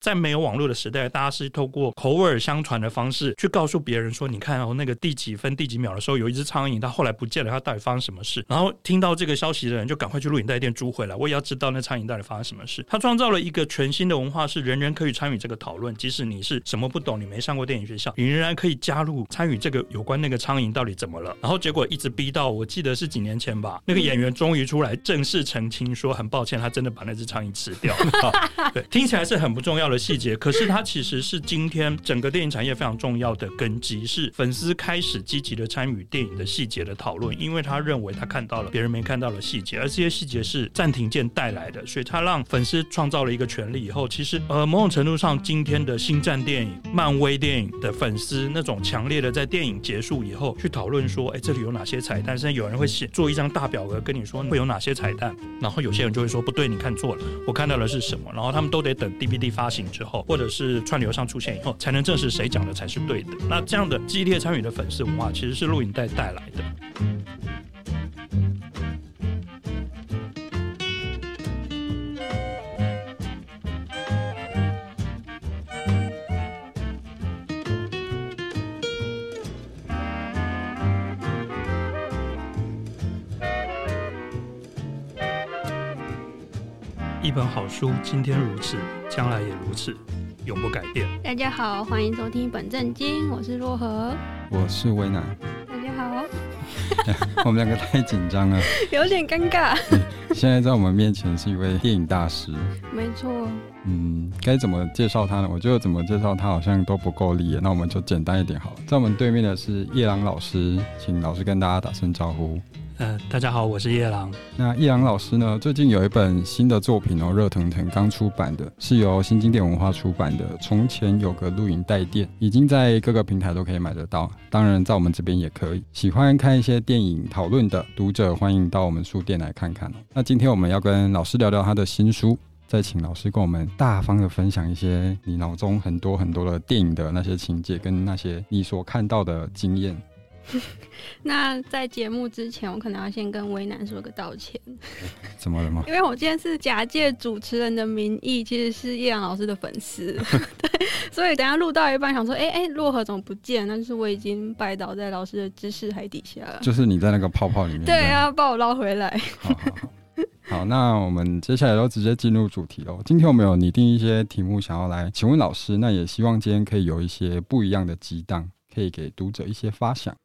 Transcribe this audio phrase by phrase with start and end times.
[0.00, 11.14] 在没有网络的时代，大家是透过口耳相传的方式去告诉别人说：“你看哦，那个第几分第几秒的时候，有一只苍蝇，它后来不见了，它到底发生什么事？”然后听到这个消息的人就赶快去录影带店租回来。
[11.14, 12.82] 我也要知道那苍蝇到底发生什么事。
[12.88, 21.36] 他创造了一个全新的文化，是人人可以参与这个讨论，即使你是什么不懂，你没上过电影学校，你仍然可以加入参与这个有关那个苍蝇到底怎么了。
[21.42, 28.70] 然后结果一直逼到，我记得是几年前吧，那个演员终于出来正式澄清说，很抱歉，他真的把那只苍蝇吃掉了。
[28.72, 52.38] 对，听起来是很不重要的细节，可是它其实是今天整个电影产业非常重要的根基，是粉丝开始积极的参与电影的细节的讨论，因为他认为他看到了别人没看到的细节，而这些细节是暂停键带来的，所以他让粉丝创造了一个权利以后，其实呃某种程度上，今天的星战电影、漫威电影的粉丝那种强烈的在电影结束以后去讨论说，哎，这里有哪些彩蛋？
[52.38, 58.30] 甚至有人会写做一张大表格跟你说会有哪些彩蛋，然后有些人就会说不对，你看错了，我看到的是什么？
[58.32, 63.28] 然后他们都得等 DVD 发行之后，或者是串流上出现以后，才能证实谁讲的才是对的。
[63.48, 66.64] 那这样的激烈参与的粉丝文化，其实是录影带带来的。
[87.22, 88.76] 一本好书，今天如此，
[89.20, 89.94] 将来也如此，
[90.46, 91.06] 永不改变。
[91.22, 94.14] 大家好，欢迎收听《本正经》，我是洛河，
[94.50, 95.22] 我是威南。
[95.68, 96.24] 大家好，
[97.44, 98.58] 我们两个太紧张了，
[98.90, 99.78] 有点尴尬。
[100.32, 102.50] 现在在我们面前是一位电影大师，
[102.94, 103.30] 没错。
[103.84, 105.48] 嗯，该怎么介绍他呢？
[105.52, 108.76] 我觉得怎么介绍他好像都不够力，那我们就简单一点好了。
[108.86, 112.58] 在我们对面的是叶朗老师，请老师跟大家打声招呼。
[113.00, 114.30] 呃，大家好，我是叶朗。
[114.58, 124.30] 那叶朗老师呢，最近有一本新的作品哦，热腾腾刚出版的，是由新经典文化出版的《从前有个录影带店》，已经在各个平台都可以买得到。
[124.50, 125.82] 当然，在我们这边也可以。
[125.94, 129.90] 喜欢看一些电影讨论的读者，欢迎到我们书店来看看。
[130.12, 132.38] 那今天我们要跟老师聊聊他的新书，
[132.68, 139.96] 再请老师跟我们大方的分享一些你脑中很多很多的电影的那些情节，跟那些你所看到的经验。
[141.22, 144.60] 那在节目之前，我可能要先跟威南说个道歉。
[145.36, 145.84] 怎么了吗？
[145.86, 150.12] 因为我今天是假借主持人的名义，其实是叶阳老师的粉丝，
[150.60, 153.66] 对，所以等下录到一半，想说，哎、欸、哎，若、欸、何怎么不见？
[153.68, 156.58] 那就是我已经拜倒在老师的知识海底下了。
[156.62, 157.84] 就是你在那个泡泡里面。
[157.84, 159.20] 对啊，把我捞回来。
[159.38, 159.70] 好好
[160.48, 163.00] 好，好，那我们接下来都直接进入主题喽。
[163.04, 170.16] 今天我们有拟定一些题目想要来请问老师，那也希望今天可以有一些不一样的激荡，可以给读者一些发想。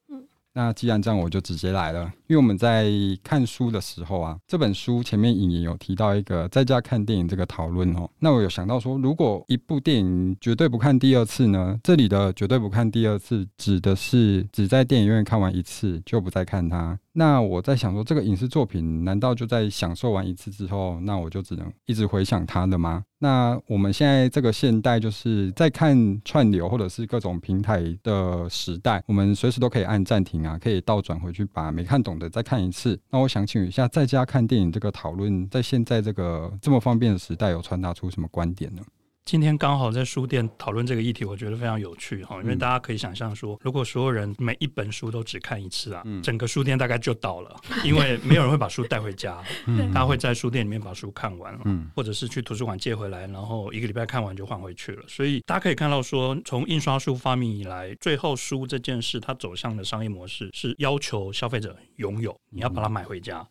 [0.58, 2.06] 那既然这样，我就直接来了。
[2.28, 2.90] 因为我们在
[3.22, 8.10] 看书的时候啊，这本书前面影也有提到一个在家看电影这个讨论哦。
[8.20, 11.78] 那我有想到说，如果一部电影绝对不看第二次呢？
[11.84, 16.98] 这里的绝对不看第二次，指的是只在电影院看完一次就不再看它。
[17.18, 23.06] 那我在想说，这个影视作品难道就在享受完一次之后，那我就只能一直回想它的吗？
[23.20, 33.00] 那我们现在这个现代就是在看串流或者是各种平台的时代，我们随时都可以按暂停啊，可以倒转回去把没看懂的再看一次。
[33.10, 38.82] 那我想请问一下，在家看电影这个讨论，在现在这个这么方便的时代，有传达出什么观点呢？
[39.26, 49.44] 今天刚好在书店讨论这个议题，我觉得非常有趣哈，因为大家可以想象说，如果所有人每一本书都只看一次啊，整个书店大概就倒了， 因为没有人会把书带回家，
[49.92, 51.62] 大家会在书店里面把书看完了，
[51.96, 55.04] 或者是去图书馆借回来，然后一个礼拜看完就换回去了。
[55.08, 63.44] 所以大家可以看到说，从印刷术发明以来，最后书这件事它走向的商业模式是要求消费者拥有，你要把它买回家。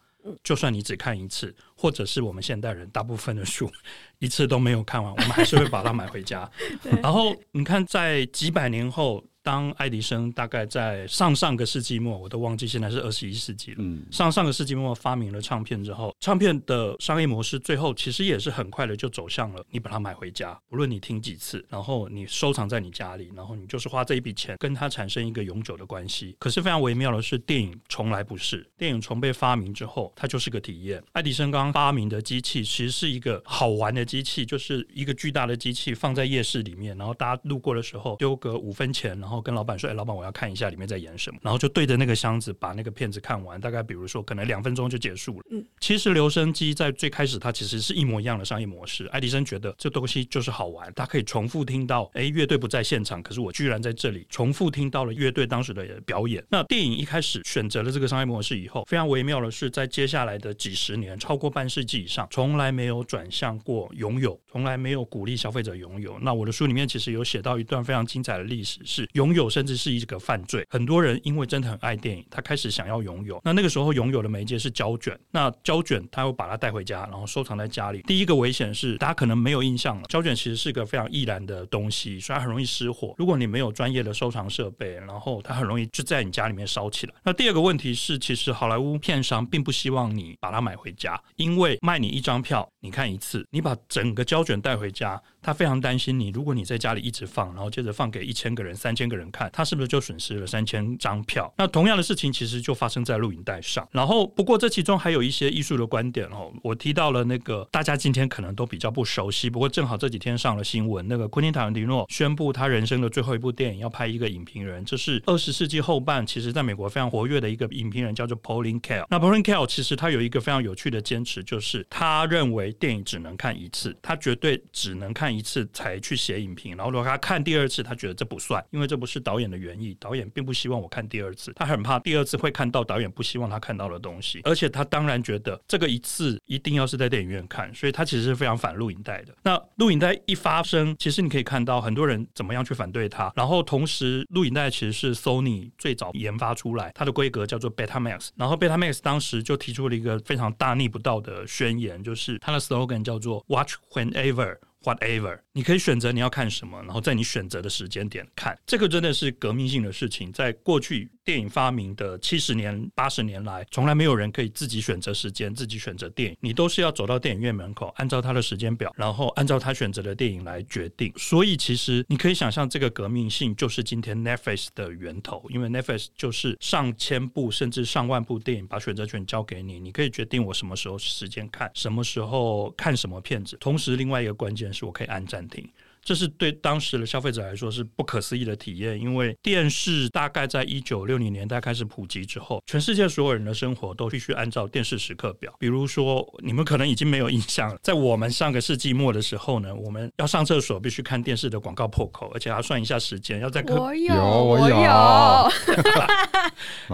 [0.42, 3.70] 就算你只看一次，或者是我们现代人大部分的书
[4.18, 6.50] 一次都没有看完，我们还是会把它买回家。
[7.02, 9.24] 然后你看，在几百年后。
[9.44, 13.76] 当爱迪生大概在上上个世纪末，我都忘记现在是二十一世纪了。
[13.78, 26.34] 嗯，上上个世纪末发明了唱片之后，唱片的商业模式最后其实也是很快的就走向了你把它买回家，无论你听几次，然后你收藏在你家里，然后你就是花这一笔钱跟它产生一个永久的关系。
[26.38, 31.04] 可是非常微妙的是，电影从来不是，电影从被发明之后，它就是个体验。
[31.12, 45.46] 爱迪生刚刚发明的机器其实是一个好玩的机器，就是一个巨大的机器放在夜市里面，然后大家路过的时候丢个五分钱，然后后跟老板说：“哎，老板，我要看一下里面在演什么。”然后就对着那个箱子把那个片子看完，大概比如说可能两分钟就结束了。
[45.50, 49.06] 嗯，其实留声机在最开始它其实是一模一样的商业模式。
[49.08, 56.44] 爱迪生觉得这东西就是好玩，他可以重复听到，哎，乐队不在现场，可是我居然在这里重复听到了乐队当时的表演。
[56.50, 66.18] 那电影一开始选择了这个商业模式以后，非常微妙的是，在接下来的几十年，超过半世纪以上，从来没有转向过拥有，从来没有鼓励消费者拥有。
[66.20, 70.66] 那我的书里面其实有写到一段非常精彩的历史，是拥有甚至是一个犯罪。
[70.68, 73.40] 很多人因为真的很爱电影，他开始想要拥有。
[73.42, 78.02] 那那个时候拥有的媒介是胶卷，那胶卷他会把它带回家，然后收藏在家里。
[78.02, 83.14] 第一个危险是，大家可能没有印象了，胶卷其实是个非常易燃的东西，所以它很容易失火。
[83.16, 87.14] 如果你没有专业的收藏设备，然后它很容易就在你家里面烧起来。
[87.22, 95.20] 那第二个问题是，其实好莱坞片商并不希望你把它买回家，因为卖你一张票，你看一次，你把整个胶卷带回家。
[95.44, 101.52] 他非常担心你，如果你在家里一直放，然后接着放给一千个人、三千个人看，他是不是就损失了三千张票？
[101.58, 103.86] 那同样的事情其实就发生在录影带上。
[103.92, 106.50] 然后，不过这其中还有一些艺术的观点哦。
[106.62, 119.04] 我提到了那个大家今天可能都比较不熟悉，不过正好这几天上了新闻，那个昆汀·塔伦蒂诺宣布他人生的最后一部电影要拍一个影评人，这是二十世纪后半，其实在美国非常活跃的一个影评人，叫做 Pauline Kael。
[119.10, 126.14] 那 Pauline Kael 其实他有一个非常有趣的坚持，就是他认为电影只能看一次，他绝对只能看一次才去。
[126.24, 139.34] 写影评，然后如果他看第二次，他觉得这不算，因为这不是导演的原意，导演并不希望我看第二次，他很怕第二次会看到导演不希望他看到的东西，而且他当然觉得这个一次一定要是在电影院看，所以他其实是非常反录影带的。
[139.42, 154.56] 那录影带一发生，其实你可以看到很多人怎么样去反对他，然后同时录影带其实是 Sony 最早研发出来，它的规格叫做 Betamax，然后 Betamax 当时就提出了一个非常大逆不道的宣言，就是它的 slogan 叫做 Watch whenever。
[154.84, 161.10] Whatever，你可以选择你要看什么，然后在你选择的时间点看，这个真的是革命性的事情，在过去。
[161.24, 166.36] 电影发明的七十年、八十年来，从来没有人可以自己选择时间、自己选择电影。
[166.40, 171.10] 你都是要走到电影院门口，按照他的时间表，然后按照他选择的电影来决定。
[171.16, 175.42] 所以，其实你可以想象，这个革命性就是今天 Netflix 的源头。
[175.48, 183.56] 因为 Netflix 就是上千部甚至上万部电影，把选择权交给你，你可以决定我什么时候时间看，什么时候看什么片子。
[183.58, 185.66] 同时，另外一个关键是我可以按暂停。
[186.04, 195.52] 这是对当时的消费者来说是不可思议的体验，因为电视大概在一九六零年代开始普及之后，全世界所有人的生活都必须按照电视时刻表。
[195.58, 204.76] 比如说，你们可能已经没有印象了，在我们上个世纪末的时候呢，我们要上厕所必须看电视的广告破口，而且要算一下时间，要在我有我有，我 有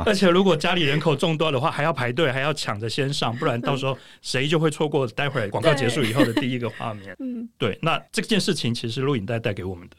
[0.06, 7.16] 而且如果家里人口众多的话，还要排队，还要抢着先上，不然到时候谁就会错过待会儿广告结束以后的第一个画面。
[7.20, 9.00] 嗯，对，那这件事情其实。
[9.00, 9.96] 录影带带给我们的，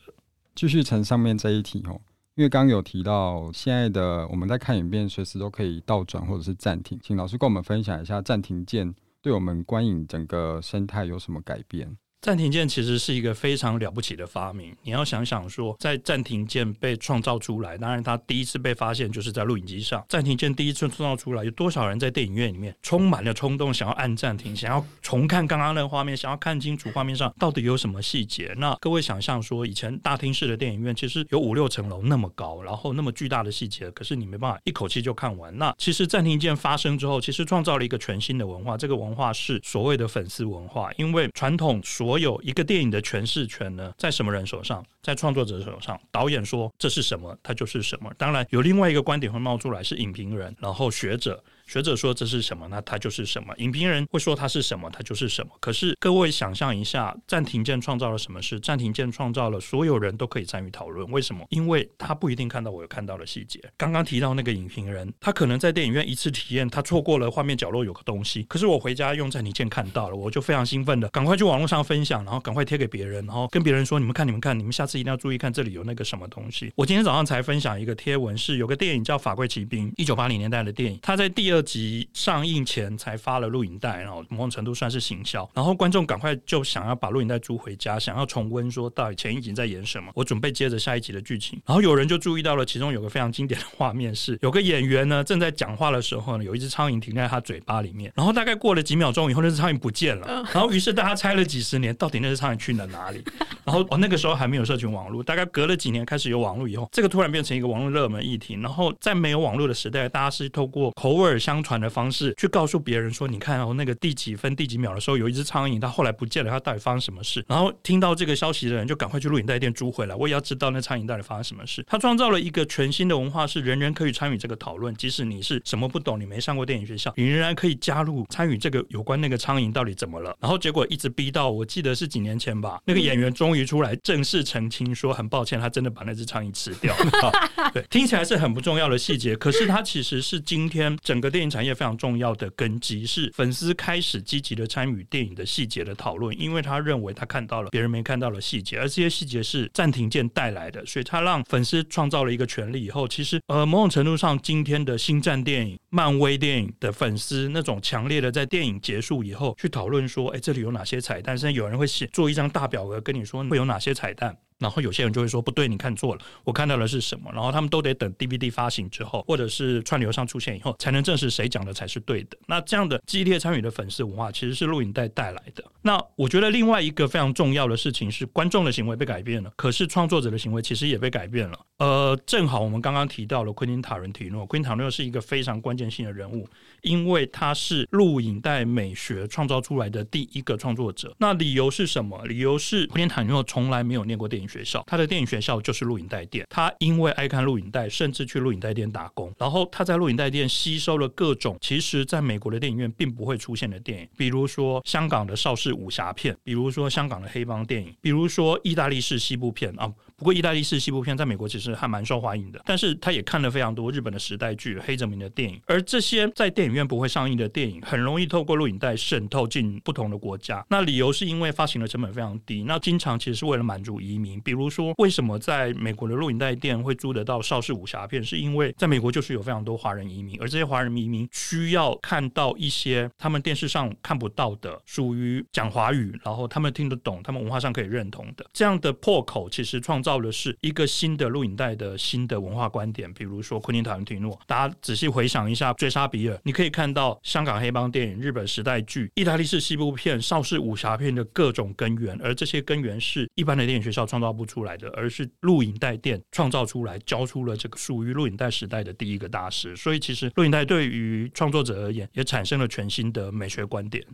[0.54, 2.00] 继续从上面这一题哦，
[2.36, 8.94] 因为刚刚有提到现在的我们在看影片，随时都可以倒转或者是暂停，请老师跟我们分享一下暂停键
[9.24, 11.98] 对我们观影整个生态有什么改变？
[12.22, 14.76] 暂停键其实是一个非常了不起的发明。
[14.84, 20.06] 你要想想说，在暂停键被创造出来，当然它第一次被发现就是在录影机上。
[20.08, 28.54] 暂停键第一次创造出来，有多少人在电影院里面充满了冲动，想要按暂停，想要重看刚刚那个画面，想要看清楚画面上到底有什么细节？
[28.56, 35.58] 那各位想象说，以前大厅式的电影院其实有五六层楼那么高，然后那么巨大的细节，可是你没办法一口气就看完。
[35.58, 44.86] 那其实暂停键发生之后，其实创造了一个全新的文化，这个文化是所谓的粉丝文化，因为传统所我有一个电影的诠释权呢，在什么人手上？
[45.02, 45.98] 在创作者手上。
[46.12, 48.14] 导演说这是什么，它就是什么。
[48.18, 51.42] 当然，有另外一个观点会冒出来，是影评人，然后学者。
[51.72, 52.68] 学者说这是什么？
[52.68, 53.54] 那它就是什么？
[53.56, 54.90] 影评人会说它是什么？
[54.90, 55.54] 它就是什么？
[55.62, 58.60] 可是各位想象一下，暂停键创造了什么事？
[58.60, 61.10] 暂停键创造了所有人都可以参与讨论。
[61.10, 61.46] 为什么？
[61.50, 63.62] 因为他不一定看到我有看到的细节。
[63.78, 68.44] 刚刚提到那个影评人，他可能在电影院一次体验，他错过了画面角落有个东西。
[68.50, 76.70] 可是我回家用暂停键看到了，我就非常兴奋的赶快去网络上分享，然后赶快贴给别人，然后跟别人说：你们看，你们看，你们下次一定要注意看，这里有那个什么东西。
[76.76, 82.32] 我今天早上才分享一个贴文，是有个电影叫《法柜奇兵》，一九八零年代的电影，他在第二集上。
[82.32, 90.10] 上映前才发了录影带，然后某种程度算是行销，然后观众赶快就想要把录影带租回家，想要重温说到底前一集在演什么。
[90.16, 103.22] 我准备接着下一集的剧情，然后有人就注意到了其中有个非常经典的画面是，有个演员呢正在讲话的时候呢，有一只苍蝇停在他嘴巴里面，然后大概过了几秒钟以后，那只苍蝇不见了，然后于是大家猜了几十年，到底那只苍蝇去了哪里？
[103.66, 108.56] 然后哦，那个时候还没有社群网络，大概隔了几年开始有网络以后，这个突然变成一个网络热门议题。
[108.62, 117.44] 然后在没有网络的时代，大家是透过口耳相相传的方式去告诉别人说，你看哦，那个第几分第几秒的时候，有一只苍蝇，它后来不见了，它到底发生什么事？
[117.46, 121.84] 然后听到这个消息的人就赶快去录影带店租回来，我也要知道那苍蝇到底发生什么事。
[121.86, 130.34] 他创造了一个全新的文化，是人人可以参与这个讨论，即使你是什么不懂，你没上过电影学校，你仍然可以加入参与这个有关那个苍蝇到底怎么了。
[130.40, 137.32] 然后结果一直逼到，我记得是几年前吧，那个演员终于出来正式澄清说，很抱歉，他真的把那只苍蝇吃掉了。
[137.74, 164.38] 对，听起来是很不重要的细节，可是它其实是今天整个电影产业非常重要的根基，是粉丝开始积极的参与电影的细节的讨论，因为他认为他看到了别人没看到的细节，而这些细节是暂停键带来的，所以他让粉丝创造了一个权利以后，其实呃某种程度上，今天的星战电影、漫威电影的粉丝那种强烈的在电影结束以后去讨论说，哎，这里有哪些彩蛋，甚至有人会写做一张大表格跟你说会有哪些彩蛋。
[164.62, 167.32] 然后有些人就会说不对，你看错了，我看到的是什么？
[167.34, 172.38] 然后他们都得等 DVD 发行之后，或者是串流上出现以后，才能证实谁讲的才是对的。
[172.46, 175.64] 那这样的激烈参与的粉丝文化，其实是录影带带来的。
[175.82, 181.60] 那我觉得另外一个非常重要的事情是，观众的行为被改变了，可是创作者的行为其实也被改变了。
[181.80, 186.48] 呃，正好我们刚刚提到了昆汀塔伦提诺，昆汀塔伦是一个非常关键性的人物，
[186.82, 191.16] 因为他是录影带美学创造出来的第一个创作者。
[191.20, 192.26] 那理由是什么？
[192.26, 196.46] 理由是昆汀塔伦从来没有念过电影学校，他的电影学校就是录影带店。
[196.50, 199.34] 他因为爱看录影带，甚至去录影带店打工。
[199.38, 209.92] 然后他在录影带店吸收了各种其实在美国的电影院并不会出现的电影，比如说香港的邵氏武侠片，比如说香港的黑帮电影，比如说意大利式西部片啊。
[210.22, 215.60] 不过意大利式西部片在美国其实还蛮受欢迎的，但是他也看了非常多日本的时代剧、黑泽明的电影。
[215.66, 220.64] 而这些在电影院不会上映的电影，很容易透过录影带渗透进不同的国家。
[220.70, 224.40] 那理由是因为发行的成本非常低，那经常其实是为了满足移民。
[224.42, 228.24] 比如说，为什么在美国的录影带店会租得到邵氏武侠片？
[228.24, 240.11] 是因为在美国就是有非常多华人移民，而这些华人移民需要看到一些他们电视上看不到的，属于讲华语，然后他们听得懂，他们文化上可以认同的这样的破口，其实创造。
[240.12, 259.74] 到的是一个新的录影带的新的文化观点，比如说昆汀塔伦提诺，大家仔细回想一下《追杀比尔》，你可以看到香港黑帮电影、日本时代剧、意大利式西部片、邵氏武侠片的各种根源，而这些根源是一般的电影学校创造不出来的，而是录影带店创造出来，教出了这个属于录影带时代的第一个大师。
[259.78, 264.06] 所以，其实录影带对于创作者而言，也产生了全新的美学观点。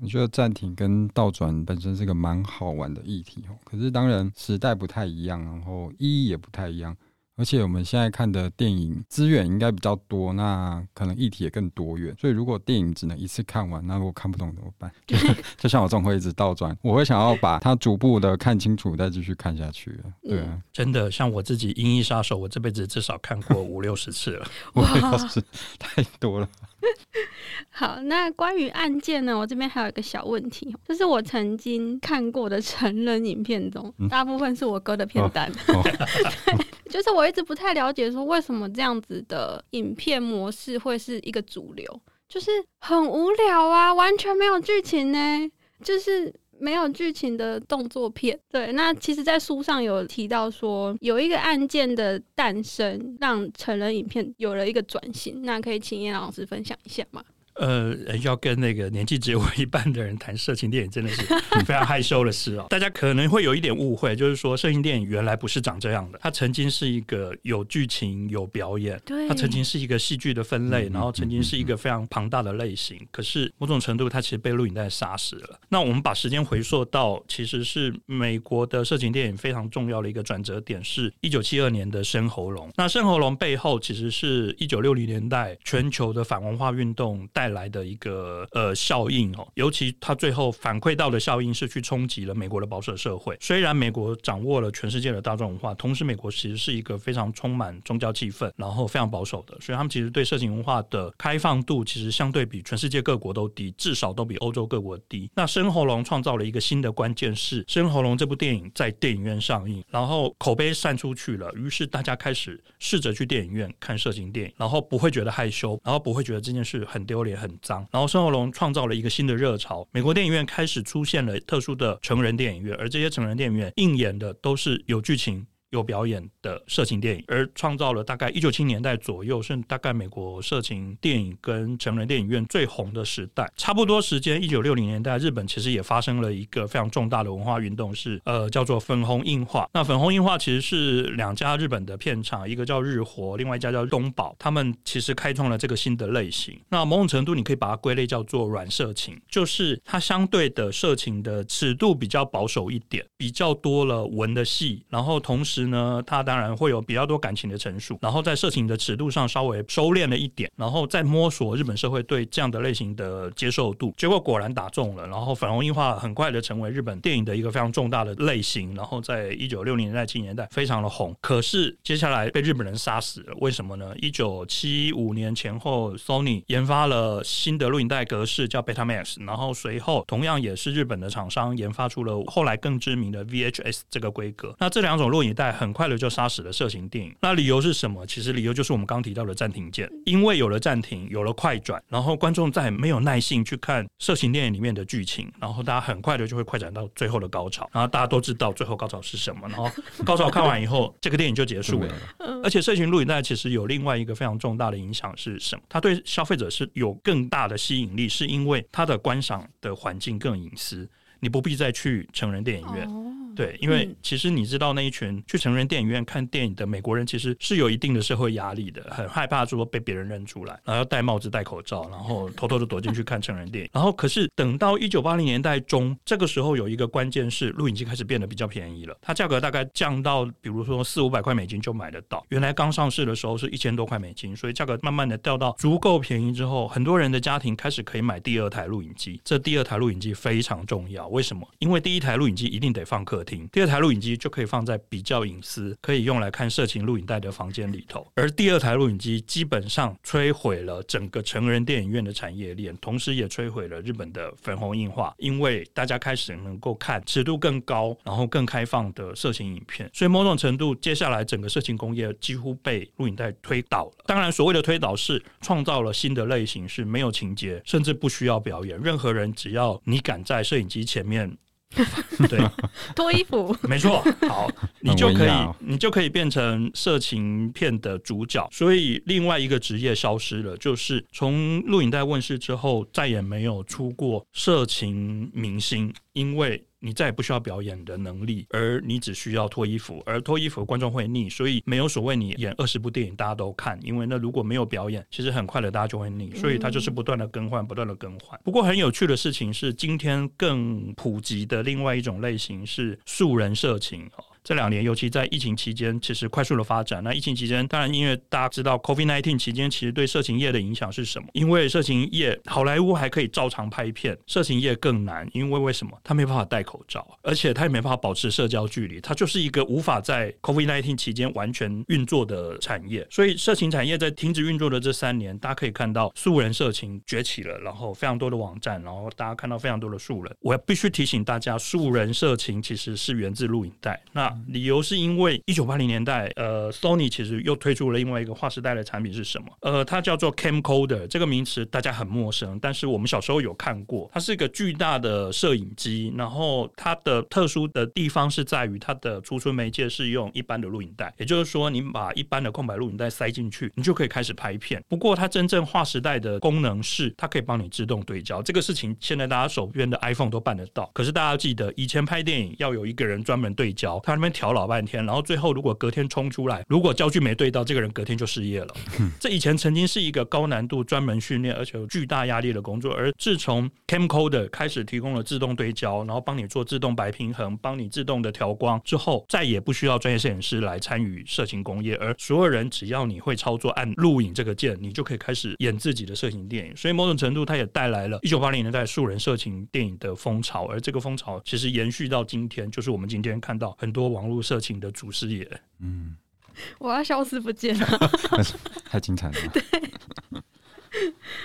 [0.00, 6.96] 我觉得暂停跟倒转本身是个蛮好玩的议题哦，可是当然时代不太一样，然后意义也不太一样。
[7.36, 12.14] 而且我们现在看的电影资源应该比较多，那可能议题也更多元。
[12.16, 14.88] 所以如果电影只能一次看完，那如果看不懂怎么办？
[15.04, 15.16] 就
[15.56, 19.98] 就像我这种会一直倒转，我会想要把它逐步的看清楚，再继续看下去。
[20.22, 25.42] 对啊，真的像我自己《银翼杀手》，我这辈子至少看过五六十次了，五六十
[25.76, 26.48] 太多了。
[27.70, 29.36] 好，那关于案件呢？
[29.36, 35.50] 我这边还有一个小问题，就是我曾经看过的成人影片中，大部分是我哥的片单。
[36.90, 42.50] 就是我一直不太了解，说为什么这样子的影片模式会是一个主流，就是
[42.80, 45.50] 很无聊啊，完全没有剧情呢，
[45.82, 46.32] 就是。
[46.64, 48.72] 没有剧情的动作片，对。
[48.72, 55.42] 那其实，在书上有提到说，有一个案件的诞生，让成人影片有了一个转型。
[55.42, 57.22] 那可以请叶老师分享一下吗？
[57.54, 61.22] 呃，要跟那个年纪只有我一半的人谈色情电影，真的是
[61.64, 62.66] 非常害羞的事哦。
[62.68, 66.18] 大家可能会有一点误会，就是说色情电影原来不是长这样的。
[66.20, 73.00] 它曾经是一个有剧情、有表演，对，它曾经是一个戏剧的分类，然后曾经是一个非常庞大的类型。
[73.12, 75.60] 可是某种程度，它其实被录影带杀死了。
[75.68, 82.68] 那我们把时间回溯到，其实是美国的色情电影非常重要的一个转折点，是一九七二年的《深喉咙》。
[82.74, 87.43] 那《深喉咙》背后其实是一九六零年代全球的反文化运动带。
[87.44, 93.36] 带来的一个呃效应哦，尤其他最后反馈到的效应是去冲击了美国的保守社会。
[93.38, 105.30] 虽然美国掌握了全世界的大众文化，同时美国其实是一个非常充满宗教气氛，然后非常保守的，所以他们其实对色情文化的开放度其实相对比全世界各国都低，至少都比欧洲各国低。
[105.34, 117.33] 那《深喉咙》创造了一个新的关键是，《深喉咙》这部电影在电影院上映，然后口碑散出去了，于是大家开始试着去电影院看色情电影，然后不会觉得害羞，然后不会觉得这件事很丢脸。
[117.36, 125.46] 很脏，然后《深喉咙》创造了一个新的热潮，美国电影院开始出现了特殊的成人电影院，而这些成人电影院映演的都是有剧情。
[125.74, 133.50] 有表演的色情电影，而创造了大概一九七零年代左右，是大概美国色情电影跟成人电影院最红的时代。
[133.56, 139.68] 差不多时间，一九六零年代，日本其实也发生了一个非常重大的文化运动，是呃叫做粉红映画。
[139.74, 146.58] 那粉红映画其实是两家日本的片厂，一个叫日活，另外一家叫东宝，他们其实开创了这个新的类型。
[146.68, 171.14] 那某种程度，你可以把它归类叫做软色情，就是它相对的色情的尺度比较保守一点，比较多了文的戏，然后同时呢，它当然会有比较多感情的陈述，然后在色情的尺度上稍微收敛了一点，然后再摸索日本社会对这样的类型的接受度，结果果然打中了，然后粉红映画很快的成为日本电影的一个非常重大的类型，然后在一九六零年代、七年代非常的红。
[171.20, 173.94] 可是接下来被日本人杀死了，为什么呢？
[174.00, 184.54] 一九七五年前后，Sony 研发了新的录影带格式叫 Betamax，然后随后同样也是日本的厂商研发出了后来更知名的 VHS 这个规格。
[184.58, 187.14] 那这两种录影带很快的就杀死了色情电影。
[187.20, 188.04] 那理由是什么？
[188.06, 199.70] 其实理由就是我们刚提到的暂停键，因为有了暂停，有了快转，然后观众再没有耐性去看色情电影里面的剧情，然后大家很快的就会快转到最后的高潮，然后大家都知道最后高潮是什么，然后
[200.04, 201.94] 高潮看完以后，这个电影就结束了。
[202.42, 205.62] 而且色情录影带其实有另外一个非常重大的影响是什么？
[205.68, 210.88] 它对消费者是有更大的吸引力，是因为它的观赏的环境更隐私，
[211.20, 212.88] 你不必再去成人电影院。
[213.34, 223.70] 对，因为其实你知道那一群去成人电影院看电影的美国人，其实是有一定的社会压力的，很害怕说被别人认出来，然后要戴帽子、戴口罩，然后偷偷的躲进去看成人电影。
[223.72, 239.20] 然后，可是等到一九八零年代中，这个时候有一个关键是录影机开始变得比较便宜了，它价格大概降到比如说四五百块美金就买得到，原来刚上市的时候是一千多块美金，所以价格慢慢的掉到足够便宜之后，很多人的家庭开始可以买第二台录影机。
[239.24, 241.48] 这第二台录影机非常重要，为什么？
[241.58, 244.04] 因为第一台录影机一定得放客厅，第二台录影机。
[244.04, 264.04] 机就可以放在比较隐私、可以用来看色情录影带的房间里头，而第二台录影机基本上摧毁了整个成人电影院的产业链，同时也摧毁了日本的粉红映画，因为大家开始能够看尺度更高、然后更开放的色情影片，所以某种程度，接下来整个色情工业几乎被录影带推倒了。
[264.04, 271.38] 当然，所谓的推倒是创造了新的类型，是没有情节，甚至不需要表演，任何人只要你敢在摄影机前面。
[272.28, 272.40] 对，
[272.94, 274.02] 脱衣服，没错。
[274.28, 274.50] 好，
[274.80, 278.48] 你就可以，你就可以变成色情片的主角。
[278.52, 286.64] 所以，另外一个职业消失了，就是从录影带问世之后，再也没有出过色情明星，因为。
[286.84, 298.38] 你再也不需要表演的能力，而你只需要脱衣服，而脱衣服观众会腻，所以没有所谓你演二十部电影大家都看，因为那如果没有表演，其实很快的大家就会腻，所以它就是不断的更换，不断的更换。
[298.44, 304.06] 不过很有趣的事情是，今天更普及的另外一种类型是素人色情。
[304.44, 307.02] 这两年，尤其在疫情期间，其实快速的发展。
[307.02, 311.26] 那疫情期间，当然因为大家知道，COVID-19 期间其实对色情业的影响是什么？
[311.32, 315.26] 因为色情业，好莱坞还可以照常拍片，色情业更难。
[315.32, 315.98] 因为为什么？
[316.04, 323.06] 他没办法戴口罩，而且他也没办法保持社交距离，它就是一个无法在 COVID-19 期间完全运作的产业。
[323.10, 330.36] 所以，色情产业在停止运作的这三年，大家可以看到素人色情崛起了，然后非常多的网站，然后大家看到非常多的素人。
[330.40, 333.98] 我必须提醒大家，素人色情其实是源自录影带。
[334.12, 339.46] 那理由是因为一九八零年代，呃，Sony 其实又推出了另外一个划时代的产品是什么？
[339.60, 344.10] 呃，它叫做 Camcorder，这个名词大家很陌生，但是我们小时候有看过。
[344.12, 354.82] 它是一个巨大的摄影机，然后它的特殊的地方是在于它的储存媒介是用一般的录影带，也就是说，你把一般的空白录影带塞进去，你就可以开始拍片。
[354.88, 358.42] 不过，它真正划时代的功能是，它可以帮你自动对焦。
[358.42, 364.64] 这个事情现在大家手边的 iPhone 都办得到，可是大家记得，以前拍电影要有一个人专门对焦，他那边调老。
[364.64, 368.74] 半天，然后最后如果隔天冲出来，如果焦距没对到，这个人隔天就失业了。
[369.20, 386.74] 这以前曾经是一个高难度、专门训练而且有巨大压力的工作，而自从 Camcorder 开始提供了自动对焦，然后帮你做自动白平衡，帮你自动的调光之后，再也不需要专业摄影师来参与色情工业，而所有人只要你会操作按录影这个键，你就可以开始演自己的色情电影。
[386.74, 395.46] 所以某种程度，它也带来了一九八零年代素人色情电影的风潮，而这个风潮其实延续到今天，就是我们今天看到很多网络色情的祖师爷，
[395.80, 396.16] 嗯，
[396.78, 397.86] 我要消失不见了，
[398.88, 399.34] 太精彩了。
[399.52, 399.62] 对，